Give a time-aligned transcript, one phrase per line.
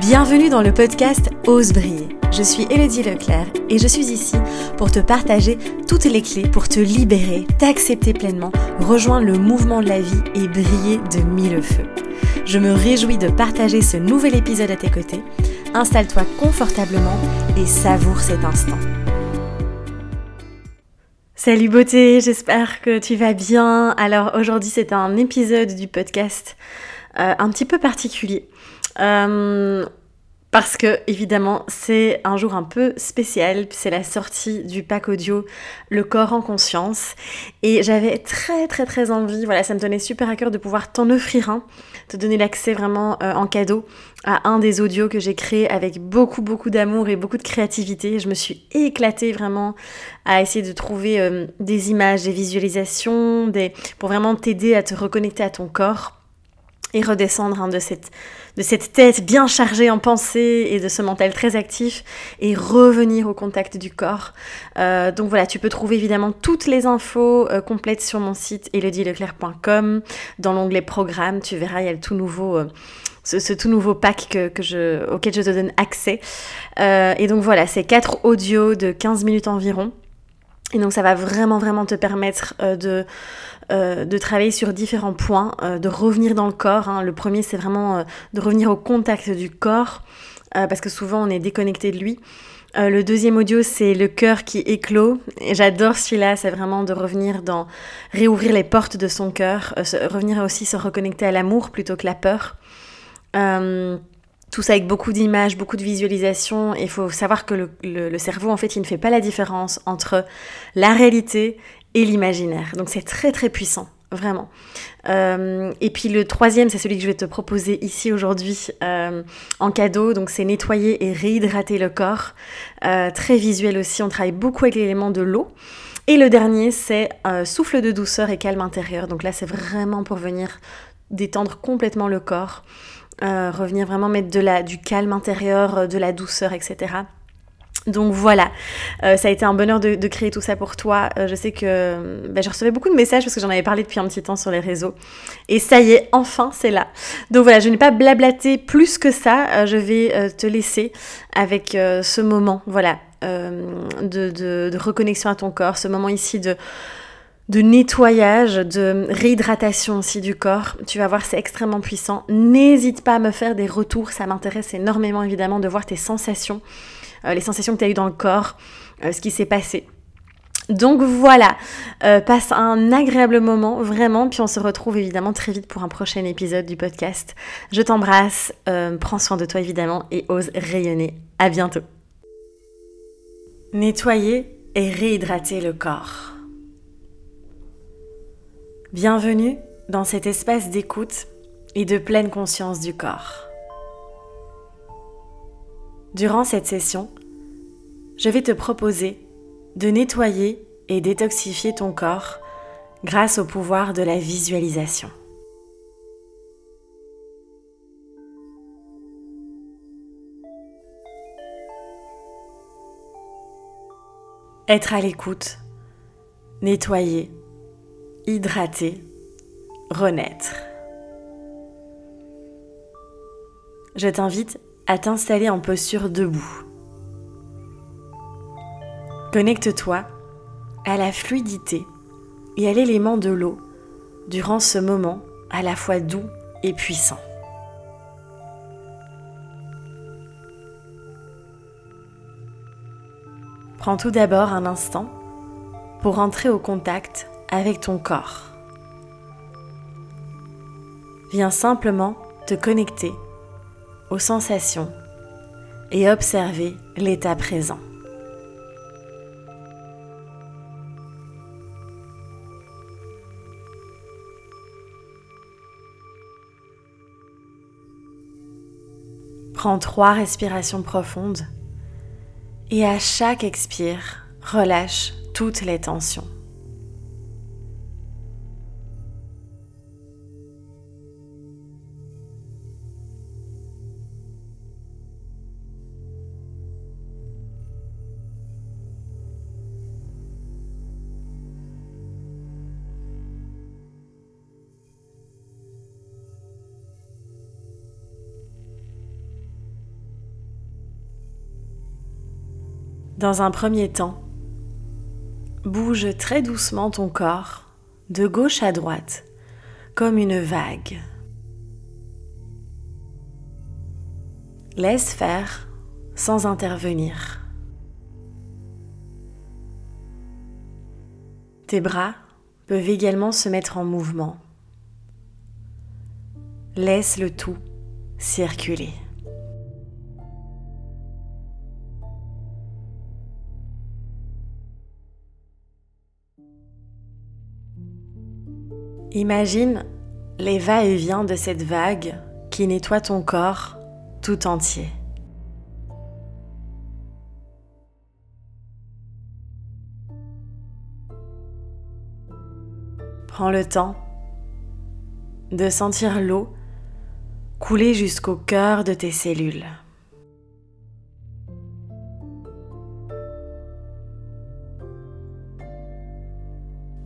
[0.00, 2.08] Bienvenue dans le podcast Ose briller.
[2.32, 4.34] Je suis Elodie Leclerc et je suis ici
[4.76, 8.50] pour te partager toutes les clés pour te libérer, t'accepter pleinement,
[8.80, 11.86] rejoindre le mouvement de la vie et briller de mille feux.
[12.44, 15.22] Je me réjouis de partager ce nouvel épisode à tes côtés.
[15.74, 17.16] Installe-toi confortablement
[17.56, 18.78] et savoure cet instant.
[21.36, 23.90] Salut beauté, j'espère que tu vas bien.
[23.90, 26.56] Alors aujourd'hui c'est un épisode du podcast
[27.20, 28.48] euh, un petit peu particulier.
[29.00, 29.84] Euh,
[30.54, 35.44] parce que évidemment c'est un jour un peu spécial, c'est la sortie du pack audio
[35.90, 37.16] Le corps en conscience
[37.64, 40.92] et j'avais très très très envie, voilà ça me tenait super à cœur de pouvoir
[40.92, 41.64] t'en offrir un,
[42.06, 43.84] te donner l'accès vraiment euh, en cadeau
[44.24, 48.20] à un des audios que j'ai créé avec beaucoup beaucoup d'amour et beaucoup de créativité.
[48.20, 49.74] Je me suis éclatée vraiment
[50.24, 53.72] à essayer de trouver euh, des images, des visualisations, des...
[53.98, 56.12] pour vraiment t'aider à te reconnecter à ton corps
[56.94, 58.10] et redescendre de, cette,
[58.56, 62.04] de cette tête bien chargée en pensée et de ce mental très actif
[62.40, 64.32] et revenir au contact du corps.
[64.78, 68.70] Euh, donc voilà, tu peux trouver évidemment toutes les infos euh, complètes sur mon site
[68.72, 70.02] elodieleclerc.com.
[70.38, 72.56] Dans l'onglet programme, tu verras, il y a le tout nouveau...
[72.56, 72.64] Euh,
[73.26, 76.20] ce, tout nouveau pack que, que je, auquel je te donne accès.
[76.76, 79.92] et donc voilà, c'est quatre audios de 15 minutes environ.
[80.74, 83.06] Et donc ça va vraiment vraiment te permettre de
[83.72, 86.90] euh, de travailler sur différents points, euh, de revenir dans le corps.
[86.90, 87.02] Hein.
[87.02, 90.02] Le premier, c'est vraiment euh, de revenir au contact du corps,
[90.52, 92.20] parce que souvent on est déconnecté de lui.
[92.76, 95.18] le deuxième audio, c'est le cœur qui éclot.
[95.40, 97.66] Et j'adore celui-là, c'est vraiment de revenir dans
[98.12, 99.74] réouvrir les portes de son cœur,
[100.12, 102.56] revenir aussi se reconnecter à l'amour plutôt que la peur.
[104.54, 106.76] Tout ça avec beaucoup d'images, beaucoup de visualisations.
[106.76, 110.24] Il faut savoir que le, cerveau, en fait, il ne fait pas la différence entre
[110.76, 111.58] la réalité
[111.94, 112.70] et l'imaginaire.
[112.76, 114.48] Donc c'est très très puissant, vraiment.
[115.08, 119.24] Euh, et puis le troisième, c'est celui que je vais te proposer ici aujourd'hui euh,
[119.58, 120.12] en cadeau.
[120.12, 122.34] Donc c'est nettoyer et réhydrater le corps.
[122.84, 125.48] Euh, très visuel aussi, on travaille beaucoup avec l'élément de l'eau.
[126.06, 127.08] Et le dernier, c'est
[127.44, 129.08] souffle de douceur et calme intérieur.
[129.08, 130.60] Donc là, c'est vraiment pour venir
[131.10, 132.64] détendre complètement le corps.
[133.20, 137.04] revenir vraiment mettre de du calme intérieur, de la douceur, etc.
[137.86, 138.50] Donc voilà,
[139.02, 141.10] euh, ça a été un bonheur de, créer tout ça pour toi.
[141.18, 143.82] Euh, je sais que bah, je recevais beaucoup de messages parce que j'en avais parlé
[143.82, 144.94] depuis un petit temps sur les réseaux.
[145.48, 146.86] Et ça y est, enfin c'est là.
[147.30, 149.48] Donc voilà, je n'ai pas blablaté plus que ça.
[149.50, 150.92] Euh, je vais te laisser
[151.34, 156.56] avec ce moment, voilà, de, de, reconnexion à ton corps, ce moment ici de
[157.48, 160.76] de nettoyage, de réhydratation aussi du corps.
[160.86, 162.24] Tu vas voir, c'est extrêmement puissant.
[162.28, 166.62] N'hésite pas à me faire des retours, ça m'intéresse énormément évidemment de voir tes sensations.
[167.24, 168.56] Euh, les sensations que tu as eues dans le corps,
[169.04, 169.86] euh, ce qui s'est passé.
[170.70, 171.58] Donc voilà,
[172.04, 175.88] euh, passe un agréable moment, vraiment, puis on se retrouve évidemment très vite pour un
[175.88, 177.34] prochain épisode du podcast.
[177.70, 178.54] Je t'embrasse,
[178.98, 181.14] prends soin de toi évidemment et ose rayonner.
[181.38, 181.80] À bientôt.
[183.74, 186.33] Nettoyer et réhydrater le corps.
[188.94, 191.26] Bienvenue dans cet espace d'écoute
[191.74, 193.48] et de pleine conscience du corps.
[196.14, 197.10] Durant cette session,
[198.16, 199.18] je vais te proposer
[199.74, 202.38] de nettoyer et détoxifier ton corps
[203.02, 205.10] grâce au pouvoir de la visualisation.
[214.68, 215.58] Être à l'écoute,
[216.62, 217.32] nettoyer,
[218.26, 219.02] hydrater,
[219.90, 220.54] renaître.
[223.96, 226.64] Je t'invite à t'installer en posture debout.
[229.32, 230.04] Connecte-toi
[230.86, 231.86] à la fluidité
[232.56, 233.58] et à l'élément de l'eau
[234.28, 235.20] durant ce moment
[235.50, 236.24] à la fois doux
[236.62, 237.20] et puissant.
[243.78, 245.10] Prends tout d'abord un instant
[246.00, 248.42] pour entrer au contact avec ton corps.
[251.32, 253.12] Viens simplement te connecter
[254.10, 254.92] aux sensations
[255.90, 257.78] et observer l'état présent.
[269.54, 271.46] Prends trois respirations profondes
[272.70, 276.33] et à chaque expire, relâche toutes les tensions.
[303.24, 304.22] Dans un premier temps,
[305.64, 307.64] bouge très doucement ton corps
[308.10, 309.24] de gauche à droite
[309.94, 311.00] comme une vague.
[314.76, 315.66] Laisse faire
[316.14, 317.40] sans intervenir.
[321.66, 322.12] Tes bras
[322.66, 324.36] peuvent également se mettre en mouvement.
[326.76, 327.56] Laisse le tout
[328.18, 328.92] circuler.
[339.16, 339.84] Imagine
[340.40, 342.16] les va-et-vient de cette vague
[342.50, 343.78] qui nettoie ton corps
[344.22, 344.88] tout entier.
[353.28, 353.94] Prends le temps
[355.52, 356.52] de sentir l'eau
[357.60, 359.64] couler jusqu'au cœur de tes cellules.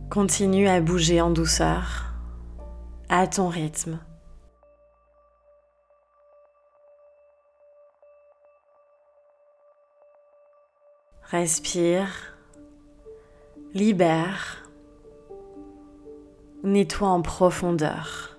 [0.09, 2.15] Continue à bouger en douceur,
[3.09, 3.99] à ton rythme.
[11.21, 12.07] Respire,
[13.75, 14.67] libère,
[16.63, 18.38] nettoie en profondeur.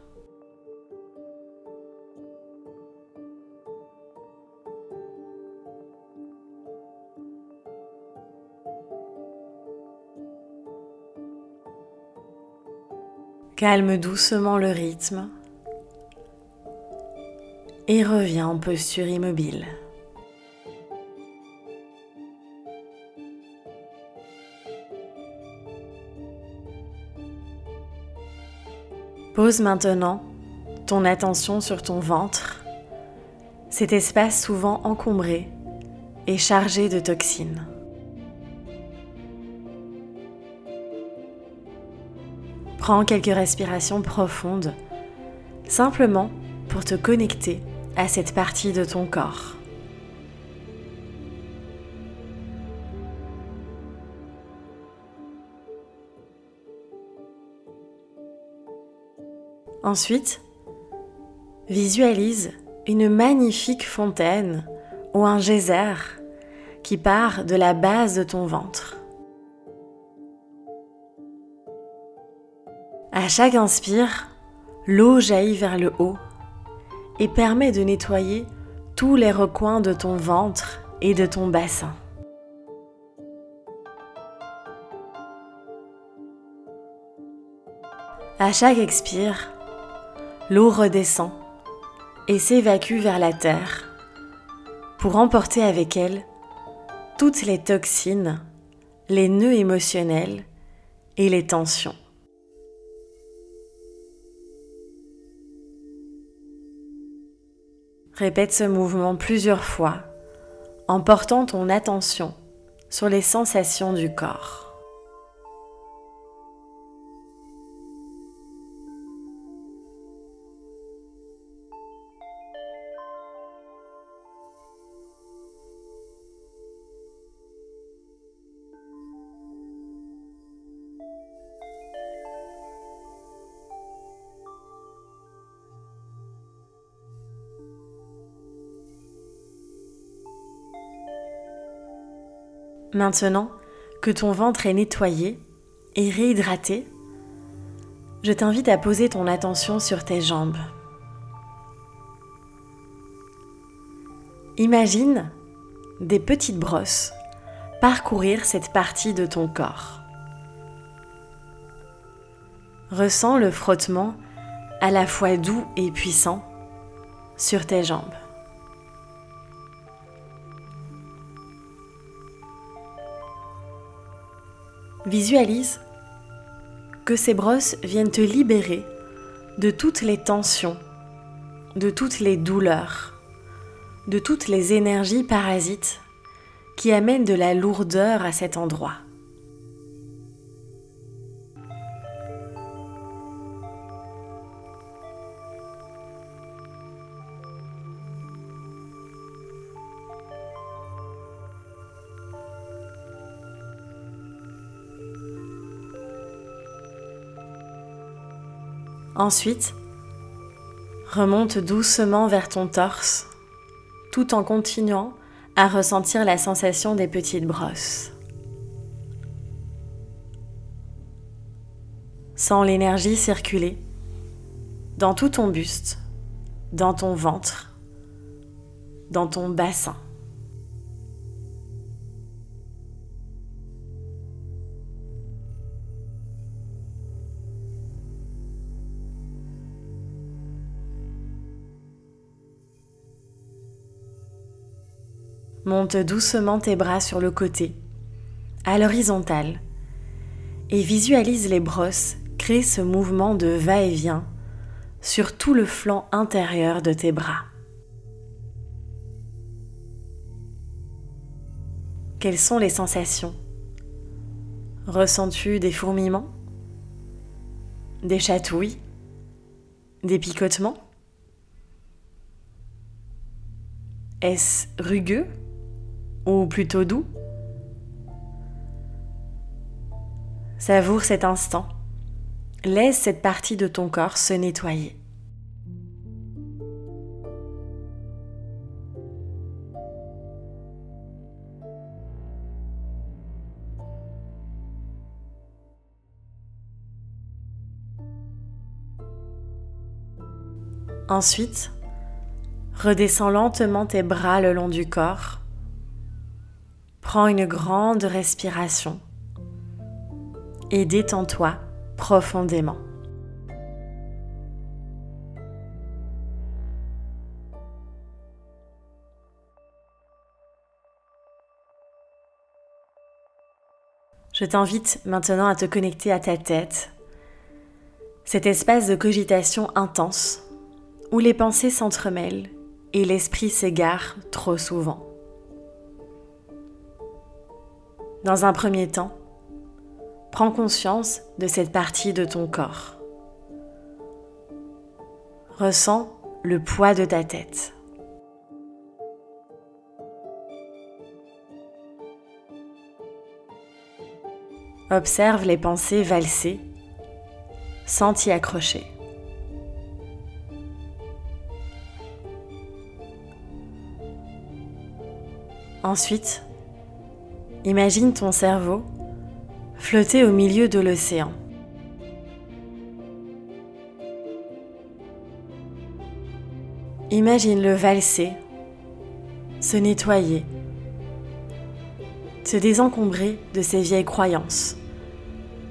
[13.61, 15.29] Calme doucement le rythme
[17.89, 19.67] et reviens en posture immobile.
[29.35, 30.23] Pose maintenant
[30.87, 32.65] ton attention sur ton ventre,
[33.69, 35.51] cet espace souvent encombré
[36.27, 37.67] et chargé de toxines.
[42.81, 44.73] Prends quelques respirations profondes,
[45.69, 46.31] simplement
[46.71, 47.61] pour te connecter
[47.94, 49.55] à cette partie de ton corps.
[59.82, 60.41] Ensuite,
[61.69, 62.53] visualise
[62.87, 64.67] une magnifique fontaine
[65.12, 65.94] ou un geyser
[66.82, 69.00] qui part de la base de ton ventre.
[73.22, 74.28] À chaque inspire,
[74.87, 76.17] l'eau jaillit vers le haut
[77.19, 78.46] et permet de nettoyer
[78.96, 81.93] tous les recoins de ton ventre et de ton bassin.
[88.38, 89.52] À chaque expire,
[90.49, 91.31] l'eau redescend
[92.26, 93.84] et s'évacue vers la terre
[94.99, 96.22] pour emporter avec elle
[97.19, 98.40] toutes les toxines,
[99.11, 100.43] les nœuds émotionnels
[101.19, 101.94] et les tensions.
[108.20, 110.02] Répète ce mouvement plusieurs fois
[110.88, 112.34] en portant ton attention
[112.90, 114.69] sur les sensations du corps.
[143.01, 143.51] Maintenant
[144.03, 145.39] que ton ventre est nettoyé
[145.97, 146.87] et réhydraté,
[148.23, 150.59] je t'invite à poser ton attention sur tes jambes.
[154.59, 155.31] Imagine
[156.03, 157.15] des petites brosses
[157.81, 160.03] parcourir cette partie de ton corps.
[162.91, 164.13] Ressens le frottement
[164.83, 166.45] à la fois doux et puissant
[167.39, 168.13] sur tes jambes.
[175.07, 175.81] Visualise
[177.07, 178.85] que ces brosses viennent te libérer
[179.57, 180.77] de toutes les tensions,
[181.75, 183.15] de toutes les douleurs,
[184.09, 186.01] de toutes les énergies parasites
[186.77, 188.95] qui amènent de la lourdeur à cet endroit.
[209.20, 209.74] Ensuite,
[211.10, 213.27] remonte doucement vers ton torse
[214.12, 215.12] tout en continuant
[215.56, 218.12] à ressentir la sensation des petites brosses.
[222.34, 223.77] Sens l'énergie circuler
[224.96, 225.98] dans tout ton buste,
[226.72, 227.74] dans ton ventre,
[229.10, 229.96] dans ton bassin.
[245.70, 247.77] Monte doucement tes bras sur le côté,
[248.65, 249.60] à l'horizontale,
[250.69, 254.27] et visualise les brosses créer ce mouvement de va-et-vient
[255.00, 257.44] sur tout le flanc intérieur de tes bras.
[262.19, 263.36] Quelles sont les sensations?
[264.89, 266.27] Ressens-tu des fourmillements?
[268.03, 268.81] Des chatouilles?
[270.03, 270.79] Des picotements?
[274.20, 275.27] Est-ce rugueux?
[276.31, 277.05] Ou plutôt doux?
[280.58, 281.67] Savoure cet instant.
[282.65, 284.96] Laisse cette partie de ton corps se nettoyer.
[301.08, 301.72] Ensuite,
[302.77, 305.40] redescends lentement tes bras le long du corps
[307.01, 309.01] Prends une grande respiration
[310.71, 311.57] et détends-toi
[311.97, 312.77] profondément.
[324.33, 326.91] Je t'invite maintenant à te connecter à ta tête,
[328.25, 330.41] cet espace de cogitation intense
[331.13, 332.49] où les pensées s'entremêlent
[332.95, 335.09] et l'esprit s'égare trop souvent.
[338.22, 339.12] Dans un premier temps,
[340.31, 342.96] prends conscience de cette partie de ton corps.
[345.56, 346.12] Ressens
[346.43, 347.72] le poids de ta tête.
[354.91, 356.60] Observe les pensées valser
[357.86, 358.84] sans t'y accrocher.
[365.82, 366.44] Ensuite,
[367.67, 368.82] Imagine ton cerveau
[369.76, 371.31] flotter au milieu de l'océan.
[377.10, 378.31] Imagine-le valser,
[379.60, 380.46] se nettoyer,
[382.44, 384.79] se désencombrer de ses vieilles croyances,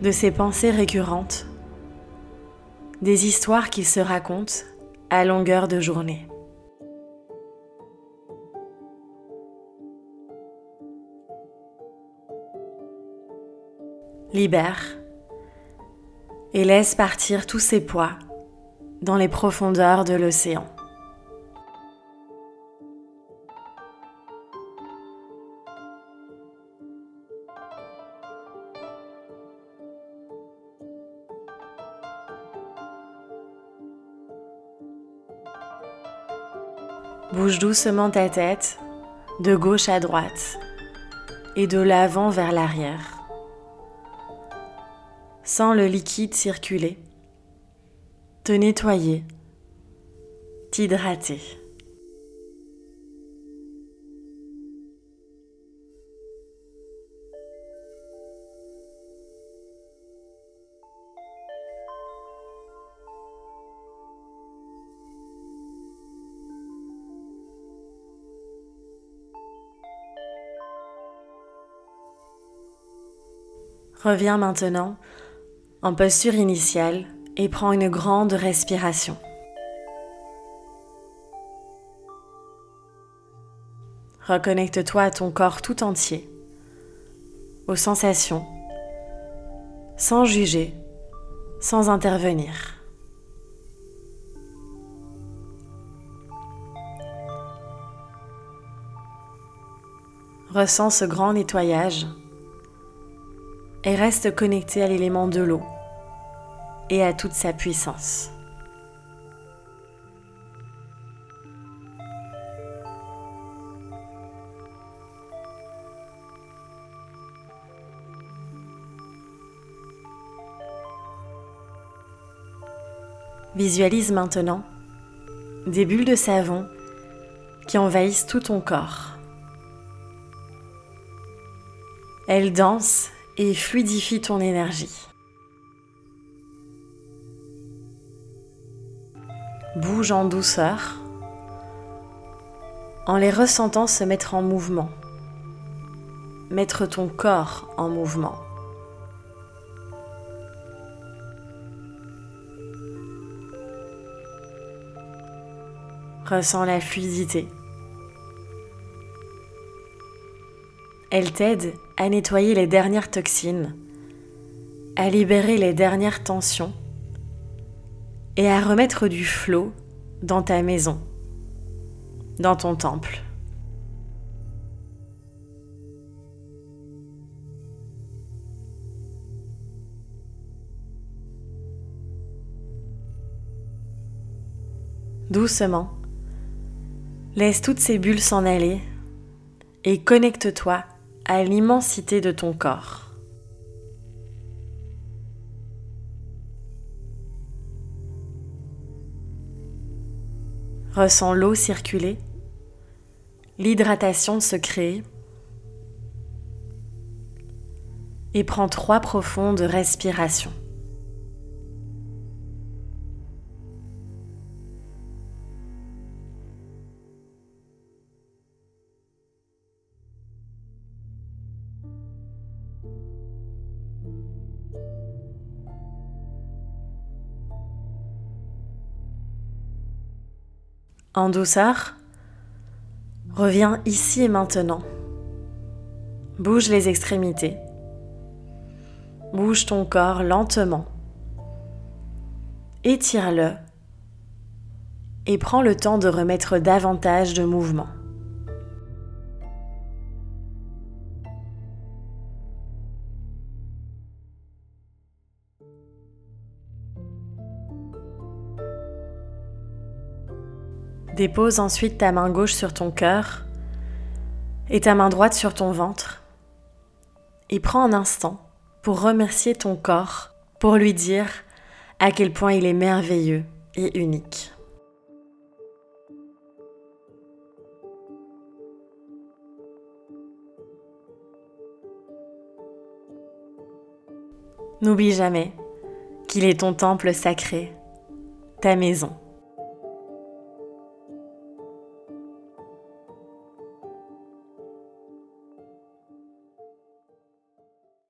[0.03, 1.47] de ses pensées récurrentes,
[3.01, 4.65] des histoires qu'il se raconte
[5.09, 6.27] à longueur de journée.
[14.39, 14.81] Libère
[16.53, 18.11] et laisse partir tous ces poids
[19.01, 20.65] dans les profondeurs de l'océan.
[37.33, 38.79] Bouge doucement ta tête
[39.41, 40.57] de gauche à droite
[41.57, 43.18] et de l'avant vers l'arrière.
[45.51, 46.99] Sens le liquide circuler,
[48.43, 49.23] te nettoyer,
[50.69, 51.41] t'hydrater.
[74.03, 74.95] Reviens maintenant
[75.81, 77.05] en posture initiale
[77.37, 79.17] et prends une grande respiration.
[84.27, 86.29] Reconnecte-toi à ton corps tout entier,
[87.67, 88.45] aux sensations,
[89.97, 90.73] sans juger,
[91.61, 92.75] sans intervenir.
[100.51, 102.05] Ressens ce grand nettoyage
[103.83, 105.63] et reste connecté à l'élément de l'eau
[106.89, 108.31] et à toute sa puissance.
[123.55, 124.63] Visualise maintenant
[125.67, 126.65] des bulles de savon
[127.67, 129.17] qui envahissent tout ton corps
[132.27, 135.07] Elle danse et fluidifie ton énergie.
[139.77, 140.97] Bouge en douceur
[143.07, 144.89] en les ressentant se mettre en mouvement.
[146.51, 148.35] Mettre ton corps en mouvement.
[156.25, 157.47] Ressens la fluidité.
[161.09, 163.75] Elle t'aide à nettoyer les dernières toxines,
[164.95, 166.71] à libérer les dernières tensions
[168.37, 169.73] et à remettre du flot
[170.23, 171.01] dans ta maison,
[172.39, 173.21] dans ton temple.
[185.29, 185.91] Doucement,
[187.35, 188.79] laisse toutes ces bulles s'en aller
[189.83, 190.85] et connecte-toi
[191.29, 193.11] à l'immensité de ton corps.
[200.91, 202.17] Ressens l'eau circuler,
[203.59, 205.03] l'hydratation se créer
[208.33, 210.58] et prends trois profondes respirations.
[231.19, 231.95] En douceur,
[233.35, 234.81] reviens ici et maintenant.
[236.37, 237.57] Bouge les extrémités.
[239.33, 240.85] Bouge ton corps lentement.
[242.85, 243.51] Étire-le
[245.25, 247.89] et prends le temps de remettre davantage de mouvement.
[261.19, 263.43] Dépose ensuite ta main gauche sur ton cœur
[264.69, 266.23] et ta main droite sur ton ventre.
[267.49, 268.39] Et prends un instant
[268.83, 270.29] pour remercier ton corps,
[270.61, 271.27] pour lui dire
[271.99, 273.43] à quel point il est merveilleux
[273.75, 274.53] et unique.
[284.79, 285.51] N'oublie jamais
[286.29, 287.73] qu'il est ton temple sacré,
[288.61, 289.17] ta maison.